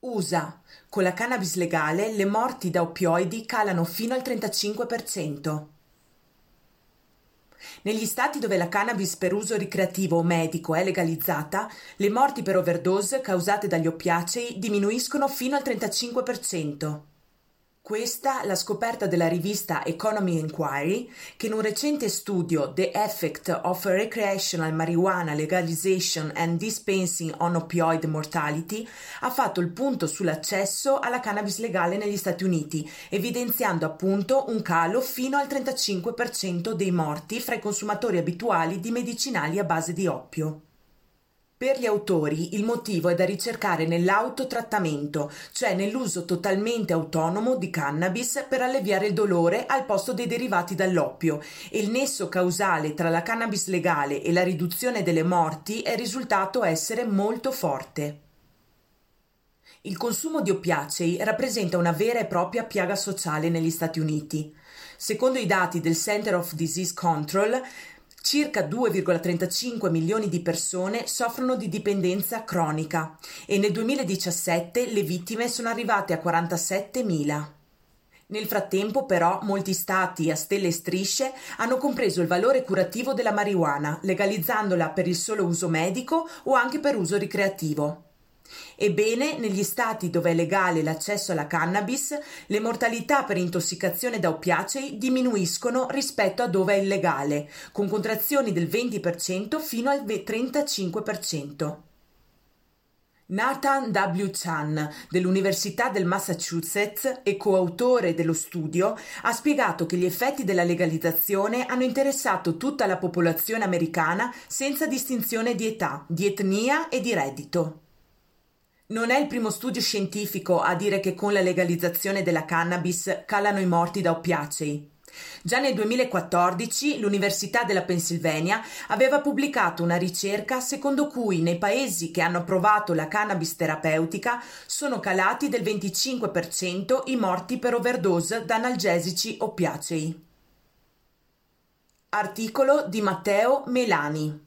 USA. 0.00 0.60
Con 0.88 1.02
la 1.02 1.12
cannabis 1.12 1.56
legale 1.56 2.12
le 2.12 2.24
morti 2.24 2.70
da 2.70 2.82
oppioidi 2.82 3.44
calano 3.44 3.82
fino 3.82 4.14
al 4.14 4.20
35%. 4.20 5.66
Negli 7.82 8.04
stati 8.04 8.38
dove 8.38 8.56
la 8.56 8.68
cannabis 8.68 9.16
per 9.16 9.34
uso 9.34 9.56
ricreativo 9.56 10.18
o 10.18 10.22
medico 10.22 10.76
è 10.76 10.84
legalizzata, 10.84 11.68
le 11.96 12.10
morti 12.10 12.42
per 12.42 12.56
overdose 12.56 13.20
causate 13.20 13.66
dagli 13.66 13.88
oppiacei 13.88 14.60
diminuiscono 14.60 15.26
fino 15.26 15.56
al 15.56 15.62
35%. 15.64 17.00
Questa 17.88 18.44
la 18.44 18.54
scoperta 18.54 19.06
della 19.06 19.28
rivista 19.28 19.82
Economy 19.82 20.38
Inquiry, 20.38 21.10
che 21.38 21.46
in 21.46 21.54
un 21.54 21.62
recente 21.62 22.10
studio 22.10 22.74
The 22.74 22.92
Effect 22.92 23.60
of 23.62 23.82
Recreational 23.86 24.74
Marijuana 24.74 25.32
Legalization 25.32 26.30
and 26.34 26.58
Dispensing 26.58 27.34
on 27.38 27.56
Opioid 27.56 28.04
Mortality 28.04 28.86
ha 29.20 29.30
fatto 29.30 29.62
il 29.62 29.70
punto 29.70 30.06
sull'accesso 30.06 30.98
alla 30.98 31.20
cannabis 31.20 31.60
legale 31.60 31.96
negli 31.96 32.18
Stati 32.18 32.44
Uniti, 32.44 32.86
evidenziando 33.08 33.86
appunto 33.86 34.44
un 34.48 34.60
calo 34.60 35.00
fino 35.00 35.38
al 35.38 35.46
35% 35.46 36.72
dei 36.72 36.90
morti 36.90 37.40
fra 37.40 37.54
i 37.54 37.58
consumatori 37.58 38.18
abituali 38.18 38.80
di 38.80 38.90
medicinali 38.90 39.58
a 39.58 39.64
base 39.64 39.94
di 39.94 40.06
oppio. 40.06 40.67
Per 41.58 41.76
gli 41.76 41.86
autori 41.86 42.54
il 42.54 42.62
motivo 42.62 43.08
è 43.08 43.16
da 43.16 43.24
ricercare 43.24 43.84
nell'autotrattamento, 43.84 45.28
cioè 45.50 45.74
nell'uso 45.74 46.24
totalmente 46.24 46.92
autonomo 46.92 47.56
di 47.56 47.68
cannabis 47.68 48.46
per 48.48 48.62
alleviare 48.62 49.08
il 49.08 49.12
dolore 49.12 49.66
al 49.66 49.84
posto 49.84 50.12
dei 50.12 50.28
derivati 50.28 50.76
dall'oppio 50.76 51.42
e 51.68 51.80
il 51.80 51.90
nesso 51.90 52.28
causale 52.28 52.94
tra 52.94 53.08
la 53.08 53.22
cannabis 53.22 53.66
legale 53.66 54.22
e 54.22 54.30
la 54.30 54.44
riduzione 54.44 55.02
delle 55.02 55.24
morti 55.24 55.82
è 55.82 55.96
risultato 55.96 56.62
essere 56.62 57.04
molto 57.04 57.50
forte. 57.50 58.20
Il 59.80 59.96
consumo 59.96 60.42
di 60.42 60.50
oppiacei 60.50 61.16
rappresenta 61.24 61.76
una 61.76 61.90
vera 61.90 62.20
e 62.20 62.26
propria 62.26 62.62
piaga 62.62 62.94
sociale 62.94 63.48
negli 63.48 63.70
Stati 63.70 63.98
Uniti. 63.98 64.54
Secondo 64.96 65.40
i 65.40 65.46
dati 65.46 65.80
del 65.80 65.96
Center 65.96 66.36
of 66.36 66.54
Disease 66.54 66.94
Control, 66.94 67.60
Circa 68.30 68.60
2,35 68.68 69.88
milioni 69.88 70.28
di 70.28 70.40
persone 70.40 71.06
soffrono 71.06 71.56
di 71.56 71.70
dipendenza 71.70 72.44
cronica 72.44 73.16
e 73.46 73.56
nel 73.56 73.72
2017 73.72 74.92
le 74.92 75.00
vittime 75.00 75.48
sono 75.48 75.70
arrivate 75.70 76.12
a 76.12 76.20
47.000. 76.22 77.46
Nel 78.26 78.44
frattempo, 78.44 79.06
però, 79.06 79.38
molti 79.44 79.72
stati 79.72 80.30
a 80.30 80.36
stelle 80.36 80.66
e 80.66 80.72
strisce 80.72 81.32
hanno 81.56 81.78
compreso 81.78 82.20
il 82.20 82.26
valore 82.26 82.64
curativo 82.64 83.14
della 83.14 83.32
marijuana, 83.32 83.98
legalizzandola 84.02 84.90
per 84.90 85.08
il 85.08 85.16
solo 85.16 85.46
uso 85.46 85.70
medico 85.70 86.28
o 86.42 86.52
anche 86.52 86.80
per 86.80 86.96
uso 86.96 87.16
ricreativo. 87.16 88.07
Ebbene, 88.76 89.38
negli 89.38 89.62
stati 89.62 90.10
dove 90.10 90.30
è 90.30 90.34
legale 90.34 90.82
l'accesso 90.82 91.32
alla 91.32 91.46
cannabis, 91.46 92.18
le 92.46 92.60
mortalità 92.60 93.24
per 93.24 93.36
intossicazione 93.36 94.18
da 94.18 94.28
oppiacei 94.28 94.98
diminuiscono 94.98 95.86
rispetto 95.90 96.42
a 96.42 96.48
dove 96.48 96.74
è 96.74 96.78
illegale, 96.78 97.50
con 97.72 97.88
contrazioni 97.88 98.52
del 98.52 98.66
20% 98.66 99.60
fino 99.60 99.90
al 99.90 100.04
35%. 100.04 101.86
Nathan 103.30 103.90
W. 103.90 104.30
Chan 104.32 104.90
dell'Università 105.10 105.90
del 105.90 106.06
Massachusetts 106.06 107.20
e 107.22 107.36
coautore 107.36 108.14
dello 108.14 108.32
studio 108.32 108.96
ha 109.22 109.32
spiegato 109.32 109.84
che 109.84 109.96
gli 109.96 110.06
effetti 110.06 110.44
della 110.44 110.64
legalizzazione 110.64 111.66
hanno 111.66 111.82
interessato 111.82 112.56
tutta 112.56 112.86
la 112.86 112.96
popolazione 112.96 113.64
americana 113.64 114.34
senza 114.46 114.86
distinzione 114.86 115.54
di 115.54 115.66
età, 115.66 116.06
di 116.08 116.24
etnia 116.24 116.88
e 116.88 117.02
di 117.02 117.12
reddito. 117.12 117.80
Non 118.90 119.10
è 119.10 119.18
il 119.18 119.26
primo 119.26 119.50
studio 119.50 119.82
scientifico 119.82 120.62
a 120.62 120.74
dire 120.74 120.98
che 120.98 121.14
con 121.14 121.34
la 121.34 121.42
legalizzazione 121.42 122.22
della 122.22 122.46
cannabis 122.46 123.24
calano 123.26 123.60
i 123.60 123.66
morti 123.66 124.00
da 124.00 124.12
oppiacei. 124.12 124.92
Già 125.42 125.58
nel 125.58 125.74
2014 125.74 126.98
l'Università 126.98 127.64
della 127.64 127.82
Pennsylvania 127.82 128.62
aveva 128.86 129.20
pubblicato 129.20 129.82
una 129.82 129.96
ricerca 129.96 130.60
secondo 130.60 131.06
cui 131.06 131.42
nei 131.42 131.58
paesi 131.58 132.10
che 132.10 132.22
hanno 132.22 132.38
approvato 132.38 132.94
la 132.94 133.08
cannabis 133.08 133.56
terapeutica 133.56 134.42
sono 134.64 135.00
calati 135.00 135.50
del 135.50 135.60
25% 135.60 137.02
i 137.06 137.16
morti 137.16 137.58
per 137.58 137.74
overdose 137.74 138.46
da 138.46 138.54
analgesici 138.54 139.36
oppiacei. 139.38 140.24
Articolo 142.08 142.86
di 142.88 143.02
Matteo 143.02 143.64
Melani 143.66 144.46